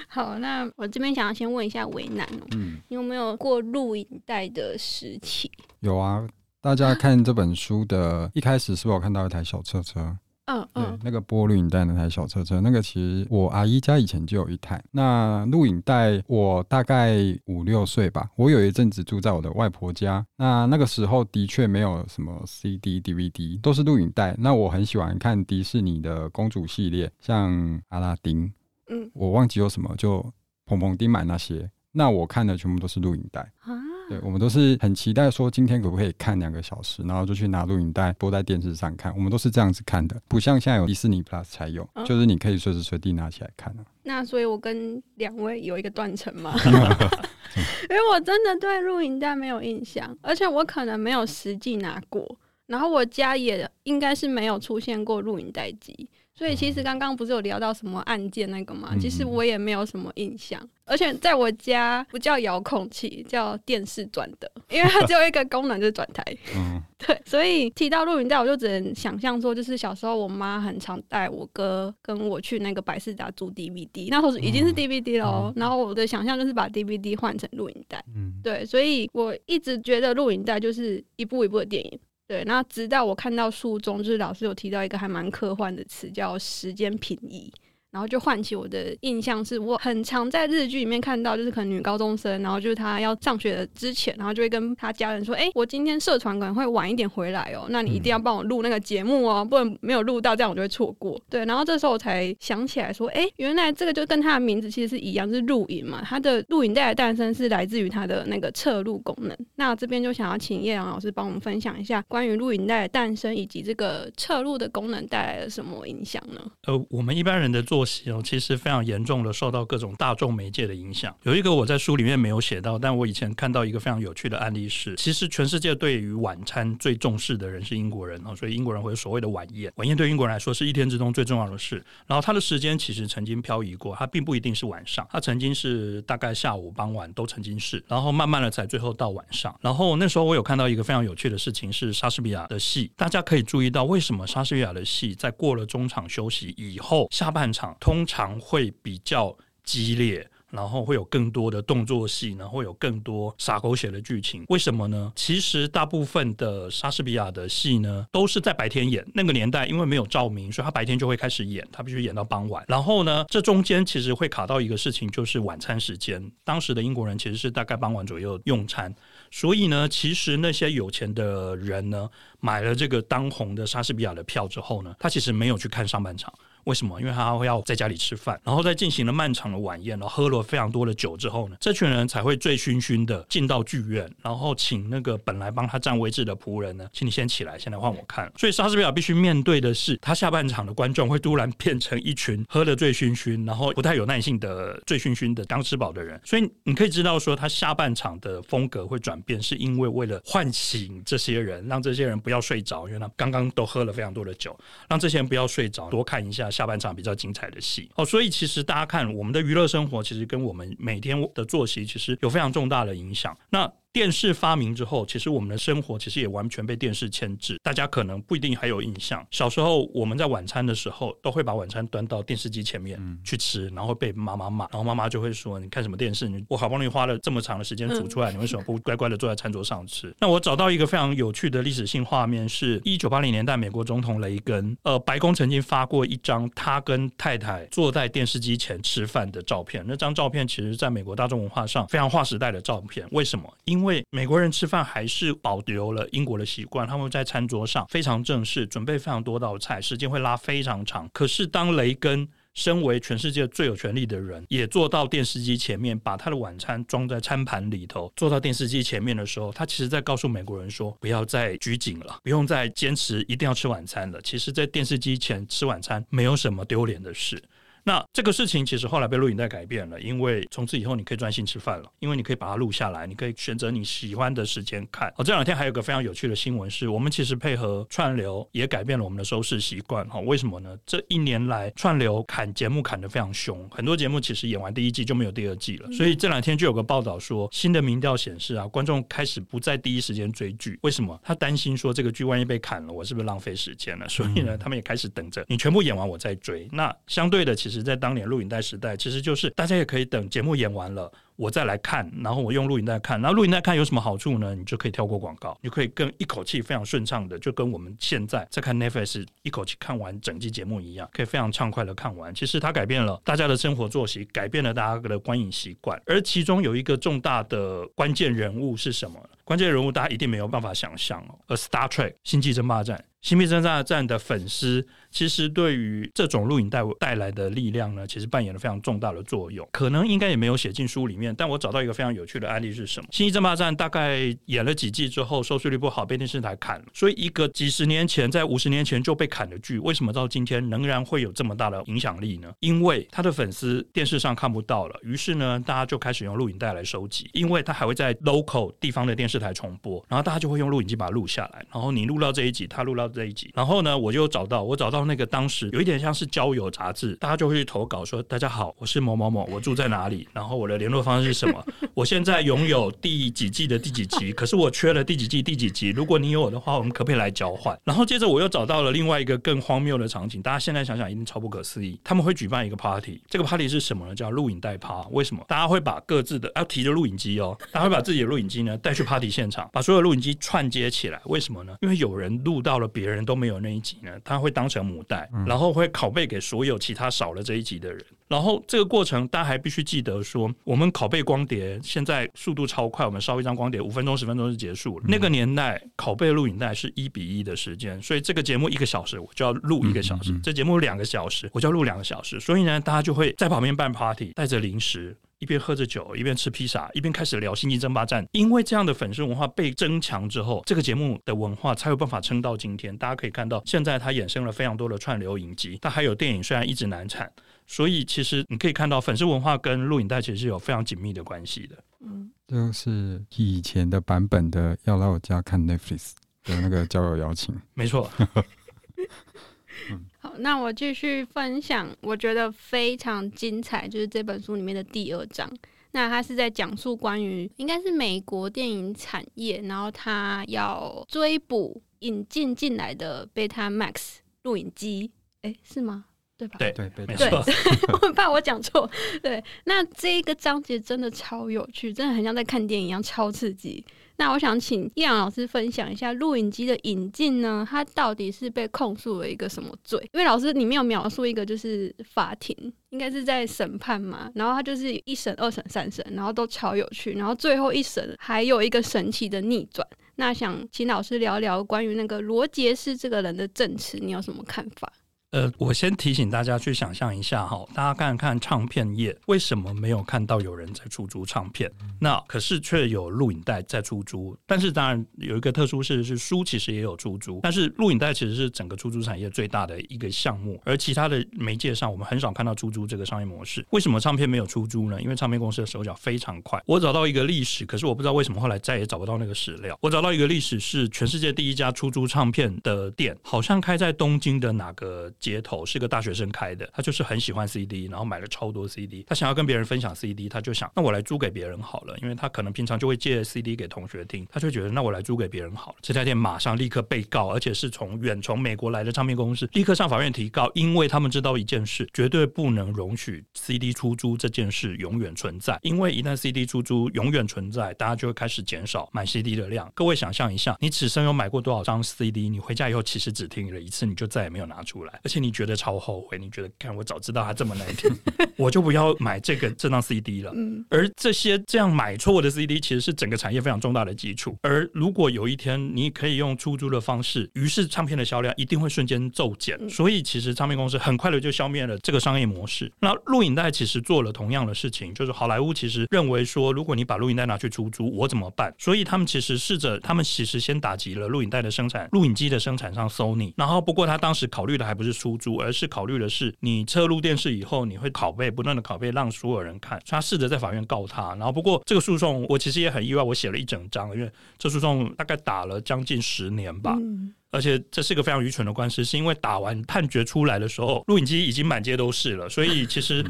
[0.08, 5.52] 好，那我这边想要先问一下为难哦，嗯，你有没有过录影带的时期？
[5.80, 6.28] 有啊，
[6.62, 10.16] 大家看这本书的一开始是不是有看到一台小车车？
[10.50, 14.84] 嗯嗯，对，那个播录影带那台小车车，那个其实我阿姨家以前就有一台。
[14.92, 20.26] 那录影带我大概五六岁吧，我有一阵子住在我的外婆家。
[20.38, 24.36] 那那个时候的确没有什么 CD、DVD，都是录影带。
[24.40, 28.52] 那我很喜欢看迪士尼的公主系列，像阿拉丁，
[28.90, 30.26] 嗯，我忘记有什么，就
[30.66, 31.70] 澎澎丁满那些。
[31.92, 33.74] 那我看的全部都是录影带啊。
[34.10, 39.14] 对，我们都是很期待说今天可不可以看两个小时，然后就去拿录影带播在电视上看。
[39.16, 46.54] 我们都是这样子看的，不像现在有迪士尼 Plus 才有，哦、就是你可以随时随地拿起来看、啊、那所以，我跟两位有一个断层吗？
[47.90, 56.10] 因为我真的对录影带没有印象，而且我可能没有实际拿过，然后我家也应该是没有出现过录影带机。
[56.40, 58.96] 所以其实刚刚不是有聊到什么按键那个吗？
[58.98, 66.24] 其实我也没有什么印象，而且在我家不叫遥控器，叫电视转的，因为它只有一个功能就是转台。
[66.56, 67.22] 嗯， 对。
[67.26, 75.52] 所以提到录影带，我就只能想象说，就是小时候我妈很常带我哥跟我去那个百事达租 DVD，那时候已经是 DVD 了。
[75.58, 78.02] 然后我的想象就是把 DVD 换成录影带。
[78.16, 78.66] 嗯，对。
[78.66, 82.00] 所以我一直觉得录影带就是一部一部的电影。
[82.30, 87.52] 对，那直到我看到书中，就是老师有提到一个还蛮科幻的词，叫时间平移。
[87.92, 106.04] 然后就唤起我的印象，是我很常在日剧里面看到，就是可能女高中生，然后就是她要上学的之前，然后就会跟她家人说：“哎，我今天社团可能会晚一点回来哦，那你一定要帮我录那个节目哦，不然没有录到，这样我就会错过。”对，然后这时候我才想起来说：“哎，原来这个就跟它的名字其实是一样，是录影嘛。
[106.06, 109.36] 它的录影带的诞生是来自于它的那个侧录功能。
[109.56, 116.40] 那这边就想要请叶阳老师帮我们分享一下关于录影带的诞生以及这个侧录的功能带来了什么影响呢？
[116.68, 117.79] 呃，我们一般人的做。
[118.24, 121.16] 其实非常严重的受到各种大众媒介的影响。
[121.24, 129.72] 有一个我在书里面没有写到，但我以前看到一个非常有趣的案例是，其实全世界对于晚餐最重视的人是英国人哦，所以英国人会有所谓的晚宴。
[129.76, 131.84] 晚宴对英国人来说是一天之中最重要的事。
[132.08, 139.56] 然后它的时间其实曾经漂移过，它并不一定是晚上，它曾经是大概下午、傍晚都曾经是，然后慢慢的才最后到晚上。
[139.62, 154.44] 然后那时候我有看到一个非常有趣的事情是莎士比亚的戏，大家可以注意到为什么莎士比亚的戏在过了中场休息以后，下半场通常会比较激烈，然后会有更多的动作戏，然后会有更多洒狗血的剧情。
[154.48, 155.12] 为什么呢？
[155.16, 159.06] 其实大部分的莎士比亚的戏呢，都是在白天演。
[159.14, 162.66] 那个年代因为没有照明，所以他白天就会开始演，他必须演到傍晚。
[162.68, 166.32] 然后呢，这中间其实会卡到一个事情，就是晚餐时间。
[166.44, 168.92] 当时的英国人其实是大概傍晚左右用餐，
[169.30, 176.34] 所以呢，其实那些有钱的人呢，买了这个当红的莎士比亚的票之后呢，他其实没有去看上半场。
[176.66, 177.00] 为什么？
[177.00, 188.32] 因为他会要在家里吃饭，然后在进行了漫长的晚宴，然后喝了非常多的酒之后呢，这群人才会醉醺醺的进到剧院，然后请那个本来帮他占位置的仆人呢，请你先起来，现在换我看。
[188.38, 196.20] 所以莎士比亚必须面对的是，他下半场的观众会突然变成一群喝得醉醺醺，然后不太有耐性的醉醺醺的刚吃饱的人。
[196.26, 206.49] 所以你可以知道说，他下半场的风格会转变，是因为为了唤醒这些人，让这些人不要睡着，因为他刚刚都喝了非常多的酒，让这些人不要睡着，多看一下。
[206.50, 213.38] 下半场比较精彩的戏哦，所以其实大家看我们的娱乐生活，其实跟我们每天的作息其实有非常重大的影响。
[213.50, 217.58] 那电视发明之后，其实我们的生活其实也完全被电视牵制。
[217.64, 226.30] 大家可能不一定还有印象，小时候我们在晚餐的时候，都会把晚餐端到电视机前面去吃，然后被妈妈骂，然后妈妈就会说：“你看什么电视？
[226.30, 239.84] 你我好不容易花了这么长的时间煮出来，你为什么不乖乖的坐在餐桌上吃？” 那我找到一个非常有趣的历史性画面，是一九八零年代美国总统雷根，呃，白宫曾经发过一张他跟太太坐在电视机前吃饭的照片。
[239.88, 243.08] 那张照片其实在美国大众文化上非常划时代的照片。
[243.12, 243.52] 为什么？
[243.66, 251.10] 因因为美国人吃饭还是保留了英国的习惯，他们在餐桌上非常正式，准备非常多道菜，时间会拉非常长。
[251.14, 264.22] 可是当雷根身为全世界最有权力的人，也坐到电视机前面，把他的晚餐装在餐盘里头，坐到电视机前面的时候，他其实在告诉美国人说：不要再拘谨了，不用再坚持一定要吃晚餐了。
[264.22, 267.42] 其实，在电视机前吃晚餐没有什么丢脸的事。
[267.84, 275.12] 那这个事情其实后来被录影带改变了，因为从此以后你可以专心吃饭了，因为你可以把它录下来，你可以选择你喜欢的时间看。
[275.18, 280.08] 哦，这两天还有个非常有趣的新闻是，我们其实配合串流也改变了我们的收视习惯。
[280.10, 280.78] 哈，为什么呢？
[280.86, 285.92] 这一年来串流砍节目砍得非常凶，很多节目其实演完第一季就没有第二季了。
[285.92, 290.78] 所以这两天就有个报道说，新的民调显示啊，观众开始不在第一时间追剧。
[290.82, 291.20] 为什么？
[291.24, 294.08] 他担心说这个剧万一被砍了，我是不是浪费时间了？
[294.10, 296.68] 所以呢，他们也开始等着你全部演完我再追。
[296.72, 301.12] 那相对的，其其实在当年录影带时代，其实就是大家也可以等节目演完了。
[301.36, 304.54] 我再来看，然后我用录影带看，然后录影带看有什么好处呢？
[304.54, 312.36] 你就可以跳过广告，你可以跟一口气非常顺畅的，就跟我们现在在看 Netflix 一口气看完整季节目一样，可以非常畅快的看完。
[312.36, 319.18] 其实它改变了大家的生活作息，改变了大家的观影习惯，而其中有一个重大的关键人物是什么？
[319.46, 323.02] 关键人物大家一定没有办法想象哦，而 Star Trek 星际争霸战。
[323.22, 329.68] 星际争霸战的粉丝，其实对于这种录影带带来的力量呢，其实扮演了非常重大的作用。
[329.74, 333.08] 可能应该也没有写进书里面，但我找到一个非常有趣的案例是什么？
[333.12, 336.86] 星际争霸战大概演了几季之后，收视率不好，被电视台砍了。
[336.94, 342.50] 所以一个几十年前，在五十年前就被砍的剧，为什么到今天仍然会有这么大的影响力呢？
[342.62, 353.09] 因为他的粉丝电视上看不到了，于是呢，大家就开始用录影带来收集，因为他还会在 local 地方的电视台重播，然后大家就会用录影机把它录下来，然后你录到这一集，他录到。
[353.10, 360.28] 这一集，然后呢，我就找到我找到那个当时有一点像是交友杂志，大家就会去投稿说：“大家好，我是某某某，我住在哪里？
[360.34, 361.66] 然后我的联络方式是什么？
[361.94, 365.90] 我现在拥有第几季的第几集，可是我缺了第几季第几集。
[365.90, 372.00] 如果你有我的话，我们可不可以来交换？”然后接着我又找到了另外一个更荒谬的场景，大家现在想想一定超不可思议。
[372.04, 374.16] 他们会举办一个 party，这个 party 是什么呢？
[374.16, 375.02] 叫录影带趴。
[375.12, 375.44] 为什么？
[375.48, 381.20] 大家会把各自的要提着录影机哦，大家会把自己的录影机呢带去 party 现场，把所有录影机串接起来。
[381.26, 381.76] 为什么呢？
[381.82, 383.80] 因为有人录到了别人都没有那一。
[383.80, 388.06] 集呢，他会当成母带，然后会拷贝给所有其他少了这一集的人。
[388.28, 395.06] 然后这个过程，大家还必须记得说，我们拷贝光碟现在速度超快，我们烧一张光碟五分钟、十分钟就结束了。
[395.08, 402.38] 那个年代拷贝录影带是一比一的时间，所以这个节目一个小时，我就要录一个小时；这节目两个小时，我就要录两个小时。
[402.40, 405.16] 所以呢，大家就会在旁边办 party，带着零食。
[405.40, 408.24] 一边喝着酒，一边吃披萨，一边开始聊《星际争霸战》。
[408.32, 412.96] 因为这样的粉丝文化被增强之后，这个节目的文化才有办法撑到今天。
[412.98, 417.32] 大家可以看到，现在它衍生了非常多的串流影集，它还有电影，虽然一直难产。
[417.66, 421.76] 所以，其实你可以看到，粉丝文化跟录影带其实是有非常紧密的关系的。
[422.02, 427.56] 嗯，就是以前的版本的要来我家看 Netflix 的那个交友邀请。
[427.76, 428.10] 没错。
[430.22, 435.50] 好，那我继续分享，我觉得非常精彩，就是这本书里面的第二章。
[435.92, 445.10] 那他是在讲述关于应该是美国电影产业，然后他要追捕引进进来的 Betamax 录影机，
[445.42, 446.06] 哎，是吗？
[446.40, 446.56] 对吧？
[446.58, 447.28] 对对，没错。
[447.92, 448.90] 我很怕我讲错。
[449.22, 453.86] 对，那这一个章节真的超有趣，真的很像在看电影一样，超刺激。
[454.16, 460.00] 那我想请易阳老师分享一下录影机的引进呢，它到底是被控诉了一个什么罪？
[460.14, 462.56] 因为老师里面有描述一个就是法庭
[462.90, 469.86] 应该是在审判嘛，然后他就是一审、二审、三审，然后都超有趣，然后最后一审还有一个神奇的逆转。
[470.16, 474.92] 那想请老师聊聊关于那个罗杰斯这个人的证词，你有什么看法？
[475.32, 481.72] 呃，我先提醒大家去想象一下哈，大家看看唱片业为什么没有看到有人在出租唱片？
[482.00, 484.36] 那可是却有录影带在出租。
[484.48, 493.64] 但是当然有一个特殊事是书其实也有出租，但是录影带其实是整个出租产业最大的一个项目，而其他的媒介上我们很少看到出租这个商业模式。
[493.70, 495.00] 为什么唱片没有出租呢？
[495.00, 496.60] 因为唱片公司的手脚非常快。
[496.66, 499.78] 我找到一个历史，可是我不知道为什么后来再也找不到那个史料。
[499.80, 505.14] 我找到一个历史是全世界第一家出租唱片的店，好像开在东京的哪个？
[505.20, 509.04] 街头是个大学生开的，他就是很喜欢 CD，然后买了超多 CD。
[509.08, 515.78] 他想要跟别人分享 CD，他就想，那我来租给别人好了，因为他可能平常就会借 CD 给同学听，他就觉得那我来租给别人好了。
[515.82, 529.70] 这家店马上立刻被告，而且是从远从美国来的唱片公司立刻上法院提告，因为他们知道一件事，绝对不能容许 CD 出租这件事永远存在，因为一旦 CD 出租永远存在，大家就会开始减少买 CD 的量。
[529.76, 532.30] 各位想象一下，你此生有买过多少张 CD？
[532.30, 535.00] 你回家以后其实只听了一次，你就再也没有拿出来。
[535.10, 537.90] 而且你觉得超后悔，你觉得看我早知道它这么难听，
[538.38, 540.32] 我就不要买这个这张 CD 了。
[540.36, 544.38] 嗯，而这些这样买错的 CD，其实是整个产业非常重大的基础。
[544.44, 549.58] 而如果有一天你可以用出租的方式，于是唱片的销量一定会瞬间骤减。
[549.68, 552.72] 所以其实唱片公司很快的就消灭了这个商业模式。
[552.80, 558.54] 那录影带其实做了同样的事情，就是好莱坞其实认为说，如果你把录影带拿去出租，我怎么办？
[558.60, 563.34] 所以他们其实试着，他们其实先打击了录影带的生产，录影机的生产商 Sony。
[563.36, 569.80] 然后不过他当时考虑的还不是出租，而是考虑的是，你撤入电视以后，你会拷贝，不断的拷贝，让所有人看。
[569.80, 576.76] 所以他试着在法院告他，然后不过这个诉讼，我其实也很意外，我写了一整章，因为这诉讼大概打了将近十年吧。
[576.78, 577.14] 嗯。
[577.32, 583.06] 而且这是一个非常愚蠢的官司，是因为打完判决出来的时候，录影机已经满街都是了，所以其实。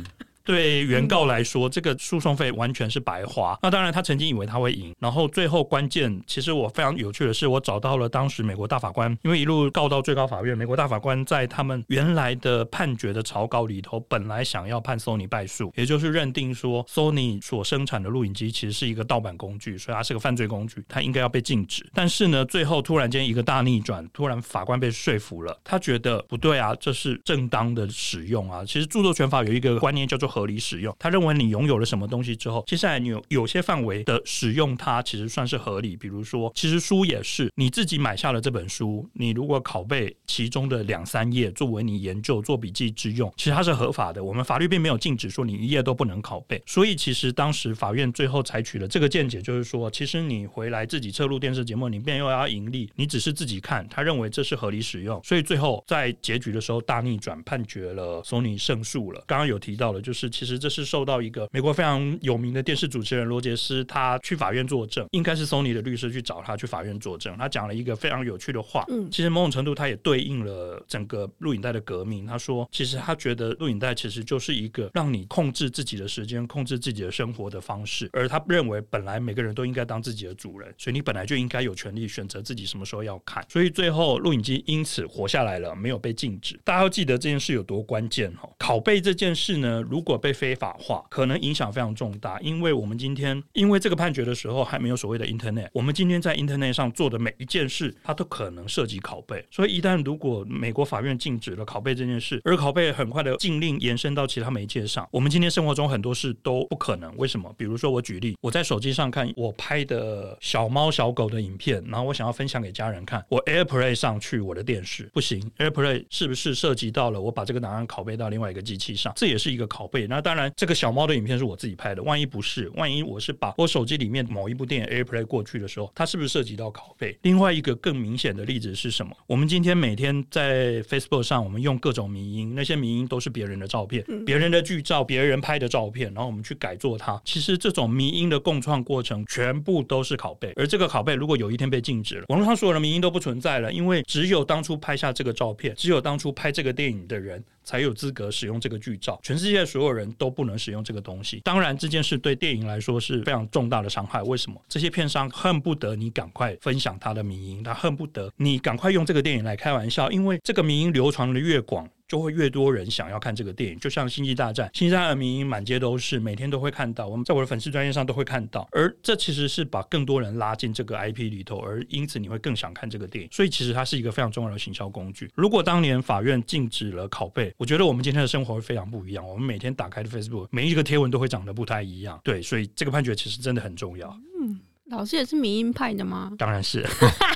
[0.50, 3.56] 对原告来说，这个诉讼费完全是白花。
[3.62, 21.88] 那当然，他曾经以为他会赢，然后最后关键，其实我非常有趣的是，我找到了当时美国大法官，因为一路告到最高法院，美国大法官在他们原来的判决的草稿里头，本来想要判 Sony 败诉，也就是认定说 Sony 所生产的录影机其实是一个盗版工具，所以它是个犯罪工具，它应该要被禁止。
[21.94, 28.66] 但是呢，最后突然间一个大逆转，突然法官被说服了，他觉得不对啊，这是正当的使用啊。
[28.66, 35.98] 其实著作权法有一个观念叫做合合理使用，他认为你拥有了什么东西之后，接下来你有有些范围的使用它其实算是合理。
[35.98, 44.24] 比如说，其实书也是你自己买下了这本书，你如果拷贝其中的两三页作为你研究做笔记之用，其实它是合法的。
[44.24, 46.62] 我们法律并没有禁止说你一页都不能拷贝。
[46.66, 55.20] 所以其实当时法院最后采取了这个见解，就是说，其实你回来自己侧录电视节目，你便又要盈利，你只是自己看，他认为这是合理使用。
[55.24, 59.24] 所以最后在结局的时候大逆转，判决了索尼胜诉了。
[59.28, 68.84] 刚刚有提到的，就是其实这是受到一个美国非常有名的电视主持人罗杰斯，他去法院作证，应该是索尼的律师去找他去法院作证，他讲了一个非常有趣的话。
[68.90, 72.26] 嗯，其实某种程度他也对应了整个录影带的革命。
[72.26, 83.46] 他说，其实他觉得录影带其实就是一个让你控制自己的时间、控制自己的生活的方式，而他认为本来每个人都应该当自己的主人，所以你本来就应该有权利选择自己什么时候要看。
[83.50, 86.60] 所以最后录影机因此活下来了，没有被禁止。
[86.64, 88.50] 大家要记得这件事有多关键哦！
[88.60, 92.40] 拷贝这件事呢，如果如果被非法化，可能影响非常重大。
[92.40, 99.46] 因为我们今天因为这个判决的时候还没有所谓的 Internet，我们今天在 Internet 上做的每一件事，它都可能涉及拷贝。
[99.52, 107.16] 所以一旦如果美国法院禁止了拷贝这件事，而拷贝很快的禁令延伸到其他媒介上，我们今天生活中很多事都不可能。
[107.18, 107.54] 为什么？
[107.56, 119.14] 比如说我举例，我在手机上看我拍的小猫小狗的影片，然后我想要分享给家人看，我 AirPlay 上去我的电视不行，AirPlay 是不是涉及到了我把这个档案拷贝到另外一个机器上？
[119.16, 119.99] 这也是一个拷贝。
[120.08, 127.18] 那当然，这个小猫的影片是我自己拍的，万一不是，万一我是把我手机里面某一部电影 AirPlay 过去的时候，它是不是涉及到拷贝？
[127.24, 129.16] 另外一个更明显的例子是什么？
[129.28, 137.22] 我们今天每天在 Facebook 上，我们用各种迷音，那些迷音都是别人的照片，别人的剧照，别人拍的照片，然后我们去改做它。
[137.26, 140.54] 其实这种迷音的共创过程，全部都是拷贝。
[140.56, 147.44] 而这个拷贝如果有一天被禁止了，网络上所有的迷音都不存在了，因为只有当初拍下这个照片，只有当初拍这个电影的人。
[147.70, 151.40] 才有资格使用这个剧照，全世界所有人都不能使用这个东西。
[151.44, 154.24] 当然，这件事对电影来说是非常重大的伤害。
[154.24, 154.60] 为什么？
[154.68, 161.88] 这些片商恨不得你赶快分享他的民音，他恨不得你赶快用这个电影来开玩笑，因为这个民音流传的越广。
[162.10, 167.08] 就会越多人想要看这个电影，就像《星际大战》，《星际大战》的迷满街都是，每天都会看到。
[167.08, 173.30] 我们在我的粉丝专业上都会看到，而这其实是把更多人拉进这个 IP 里头，而因此你会更想看这个电影。
[173.32, 175.30] 所以其实它是一个非常重要的行销工具。
[175.36, 179.28] 如果当年法院禁止了拷贝，我觉得我们今天的生活会非常不一样。
[179.28, 182.20] 我们每天打开的 Facebook，每一个贴文都会长得不太一样。
[182.24, 184.10] 对，所以这个判决其实真的很重要。
[184.42, 184.60] 嗯。
[184.90, 186.32] 老师也是民音派的吗？
[186.38, 186.88] 当然是，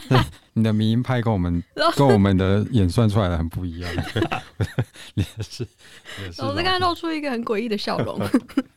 [0.54, 1.64] 你的民音派跟我们
[1.96, 3.92] 跟我们的演算出来的很不一样。
[5.14, 5.66] 也是，
[6.22, 6.42] 也是。
[6.42, 8.20] 老师刚才露出一个很诡异的笑容。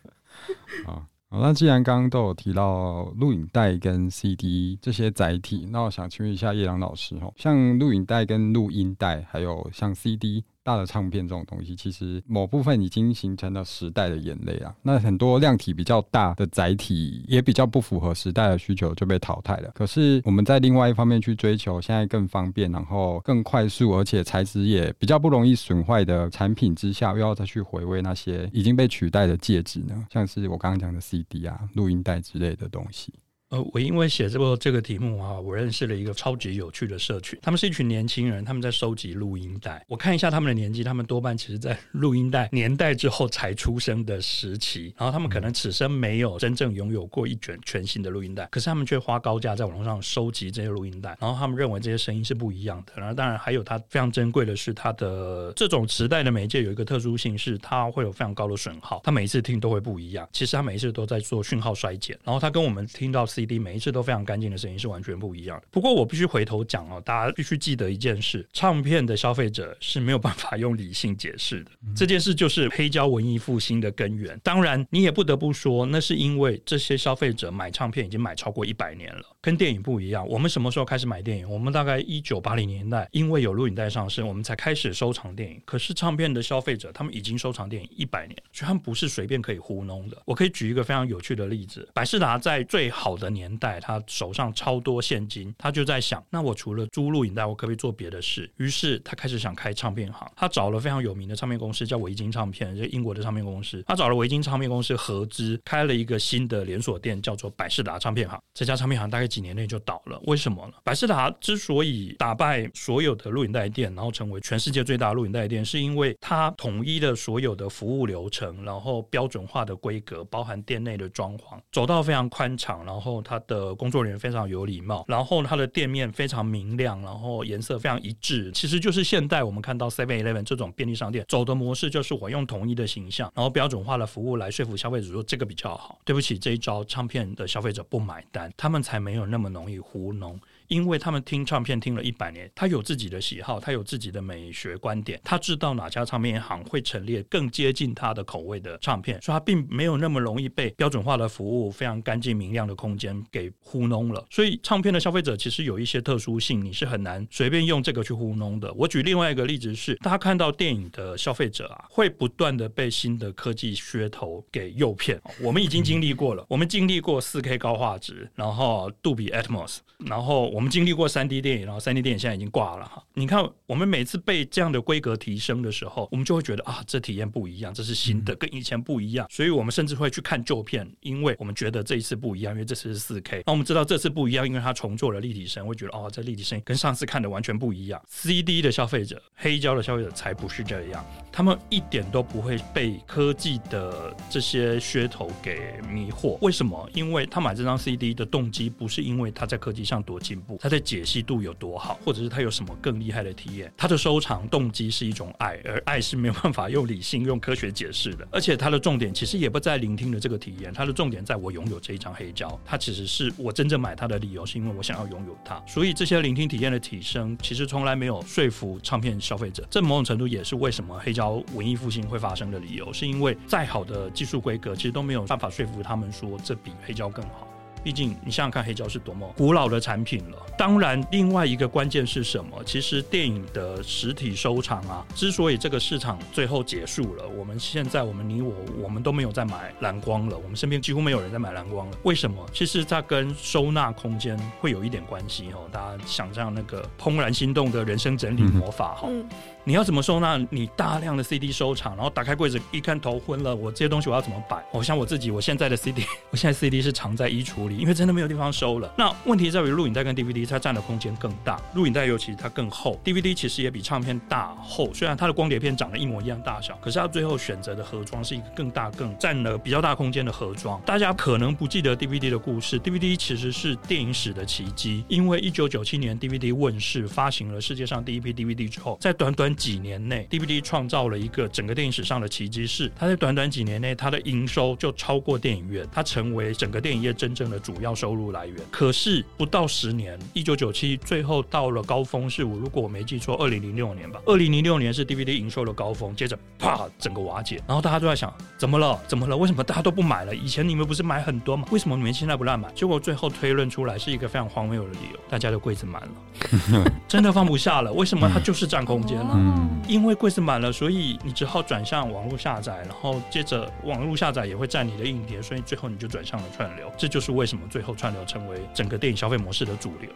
[0.85, 10.45] 好，好，那既然刚刚都有提到录影带跟 CD 这些载体，那我想请问一下叶良老师哈，像录影带跟录音带，还有像 CD。
[10.67, 14.75] 大的唱片这种东西，其实某部分已经形成了时代的眼泪啊。
[14.83, 19.71] 那很多量体比较大的载体，也比较不符合时代的需求，就被淘汰了。
[19.77, 30.07] 可是我们在另外一方面去追求现在更方便，然后更快速，而且材质也比较不容易损坏的产品之下，又要再去回味那些已经被取代的介质呢？
[30.11, 33.15] 像是我刚刚讲的 CD 啊、录音带之类的东西。
[33.51, 37.39] 呃，我因为写这个这个题目啊，我认识了一个超级有趣的社群。
[37.41, 39.85] 他们是一群年轻人，他们在收集录音带。
[39.87, 44.93] 我看一下他们的年纪，他们多半其实在 录音带年代之后才出生的时期。
[44.99, 51.17] 然后他们可能此生没有真正拥有过一卷全新的录音带，可是他们却花高价在网络上收集这些录音带。
[51.21, 52.95] 然后他们认为这些声音是不一样的。
[52.97, 59.01] 然后当然还有它非常珍贵的是，它的这种磁带的媒介有一个特殊性，是它会有非常高的损耗。
[59.05, 60.29] 它每一次听都会不一样。
[60.33, 62.19] 其实它每一次都在做讯号衰减。
[62.25, 63.25] 然后它跟我们听到。
[63.37, 65.67] CD 每一次都非常干净的声音是完全不一样的。
[65.71, 71.71] 不过我必须回头讲哦，大家必须记得一件事：唱片的消费者是没有办法用理性解释的。
[71.95, 74.39] 这件事就是黑胶文艺复兴的根源。
[74.43, 80.27] 当然，你也不得不说，那是因为这些消费者买唱片已经买超过一百年了，跟电影不一样。
[80.27, 81.49] 我们什么时候开始买电影？
[81.49, 85.63] 我们大概一九八零年代，因为有录影带上市，我们才开始收藏电影。
[85.65, 90.21] 可是唱片的消费者，他们已经收藏电影一百年，所以他们不是随便可以糊弄的。
[90.25, 98.51] 我可以举一个非常有趣的例子：百事达在最好的年代，他手上超多现金，他就在想，那我除了租录影带，我可不可以做别的事？
[98.57, 103.81] 于是他开始想开唱片行，他找了非常有名的唱片公司，叫维京唱片，就英国的唱片公司。
[103.87, 108.37] 他找了维京唱片公司合资，开了一个新的连锁店，叫做百事达唱片行。
[108.53, 110.73] 这家唱片行大概几年内就倒了，为什么呢？
[110.83, 135.99] 百事达之所以打败所有的录影带店，然后成为全世界最大的录影带店，是因为它统一的所有的服务流程，然后标准化的规格，包含店内的装潢，走道非常宽敞，然后它的工作人员非常有礼貌，然后它的店面非常明亮，然后颜色非常一致，其实就是现代我们看到 Seven Eleven 这种便利商店走的模式，就是我用统一的形象，然后标准化的服务来说服消费者说这个比较好。
[136.07, 140.41] 对不起，这一招唱片的消费者不买单，他们才没有那么浓与糊浓。
[140.69, 154.25] 因为他们听唱片听了一百年，他有自己的喜好，他有自己的美学观点，他知道哪家唱片行会陈列更接近他的口味的唱片，所以他并没有那么容易被标准化的服务、非常干净明亮的空间给糊弄了。
[154.31, 158.73] 所以，唱片的消费者其实有一些特殊性，你是很难随便用这个去糊弄的。
[158.75, 165.21] 我举另外一个例子是，大家看到电影的消费者啊，会不断的被新的科技噱头给诱骗。
[165.41, 170.56] 我们已经经历过了，我们经历过四 K 高画质，然后杜比 Atmos，然后。
[170.57, 173.05] 我们经历过三 D 电影，然后三 D 电影现在已经挂了哈。
[173.13, 179.27] 你看，我们每次被这样的规格提升的时候，我们就会觉得啊，这体验不一样，这是新的，跟以前不一样。
[179.31, 183.43] 所以我们甚至会去看旧片，因为我们觉得这一次不一样，因为这次是四 K。
[183.45, 188.03] 那我们知道这次不一样，因为它重做了立体声，会觉得哦，这立体声跟上次看的完全不一样。
[188.09, 196.39] CD 的消费者，黑胶的消费者才不是这样，他们一点都不会被科技的这些噱头给迷惑。
[196.41, 196.89] 为什么？
[196.95, 200.46] 因为他买这张 CD 的动机不是因为他在科技上多进步。
[200.61, 203.73] 他的解析度有多好，或者是他有什么更厉害的体验？
[203.77, 208.27] 他的收藏动机是一种爱，而爱是没有办法用理性、用科学解释的。
[208.31, 212.59] 而且他的重点其实也不在聆听的这个体验，他的重点在我拥有这一张黑胶。
[212.65, 215.63] 他其实是我真正买它的理由，是因为我想要拥有它。
[215.67, 219.67] 所以这些聆听体验的提升，其实从来没有说服唱片消费者。
[219.71, 227.49] 这某种程度也是为什么黑胶文艺复兴会发生的理由，是因为再好的技术规格，其实都没有办法说服他们说这比黑胶更好。
[227.87, 230.37] 毕竟，你想想看，黑胶是多么古老的产品了。
[230.59, 232.61] 当然，另外一个关键是什么？
[232.65, 241.97] 其实电影的实体收藏啊，之所以这个市场最后结束了，我们现在我们你我我们都没有在买蓝光了，我们身边几乎没有人在买蓝光了。
[242.03, 242.45] 为什么？
[242.53, 245.69] 其实它跟收纳空间会有一点关系哦。
[245.71, 249.07] 大家想象那个怦然心动的人生整理魔法哈。
[249.09, 249.25] 嗯
[249.69, 251.97] 你要怎么收纳你大量的 CD 收藏？
[251.97, 254.65] 然后打开柜子一看头昏了，我这些东西我要怎么摆？
[254.71, 258.95] 我像我自己，我现在的 CD， 我现在 CD 是藏在衣橱里，因为真的没有地方收了。
[258.97, 261.61] 那问题在于录影带跟 DVD，它占的空间更大。
[261.75, 264.95] 录影带尤其它更厚，DVD 其实也比唱片大厚。
[264.95, 270.81] 虽然它的光碟片长得一模一样大小，可是它最后选择的盒装是一个更大、更占了比较大空间的盒装。
[270.87, 279.97] 大家可能不记得 DVD 的故事，DVD 其实是电影史的奇迹，因为一九九七年 DVD 问世，发行了世界上第一批 DVD 之后，在短短几年。
[280.07, 288.57] 内，DVD 创造了一个整个电影史上的奇迹，是它在短短几年内，它的营收就超过电影院，它成为整个电影业真正的主要收入来源。
[288.71, 299.01] 可是不到十年，一九九七最后到了高峰是我如果我没记错，二零零六年吧，二零零六年是 DVD 营收的高峰，接着啪整个瓦解，然后大家都在想怎么了？
[299.09, 299.37] 怎么了？
[299.37, 300.37] 为什么大家都不买了？
[300.37, 301.67] 以前你们不是买很多吗？
[301.73, 302.71] 为什么你们现在不乱买？
[302.75, 307.93] 结果最后推论出来是一个非常荒谬的理由，大家的柜子满了， 真的放不下了。
[307.93, 308.27] 为什么？
[308.33, 309.46] 它就是占空间了。
[309.47, 316.91] 嗯因为柜子满了，所以你只好转向网络下载，然后接着网络下载也会占你的硬碟，所以最后你就转向了串流。
[316.99, 320.11] 这就是为什么最后串流成为整个电影消费模式的主流。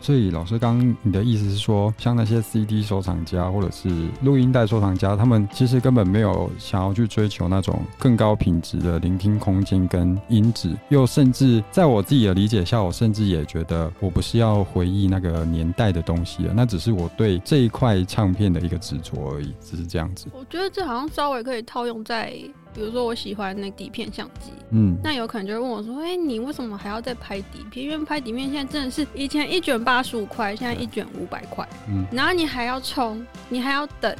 [0.00, 3.88] 所以老师，刚刚你的意思是说，像那些 CD 收藏家或者是
[4.22, 20.26] 录音带收藏家，他们其实根本没有想要去追求那种更高品质的聆听空间跟音质，又甚至在我自己的理解下，我甚至也觉得我不是要回忆那个年代的东西了，那只是我对这一块唱片的一个执着而已，只是这样子。
[20.32, 22.32] 我觉得这好像稍微可以套用在。
[22.78, 27.84] 比如说我喜欢那底片相机，嗯，那有可能就会问我说：“哎、欸，你为什么还要再拍底片？
[27.84, 34.14] 因为拍底片现在真的是以前一卷八十五块，现在一卷五百块，嗯，然后你还要冲，你还要等，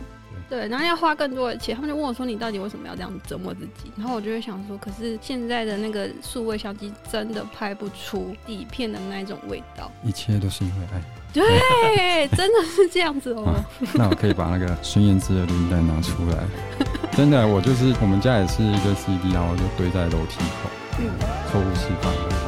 [0.51, 1.73] 对，然后要花更多的钱。
[1.73, 3.93] 他们就问我说：你到底为什么要这样折磨自己？
[3.97, 9.89] 然后我就会想说：可是现在的那个数位相机真的拍不出底片的那种味道。
[10.03, 11.01] 一切都是因为爱，
[11.33, 13.55] 对，真的是这样子哦。
[13.95, 16.39] 那我可以把那个孙燕姿的录音带拿出来。
[17.13, 21.11] 真的，我就是我们家也是一个 CD，然后就堆在楼梯口，嗯，
[21.51, 22.48] 错误释放，然后跳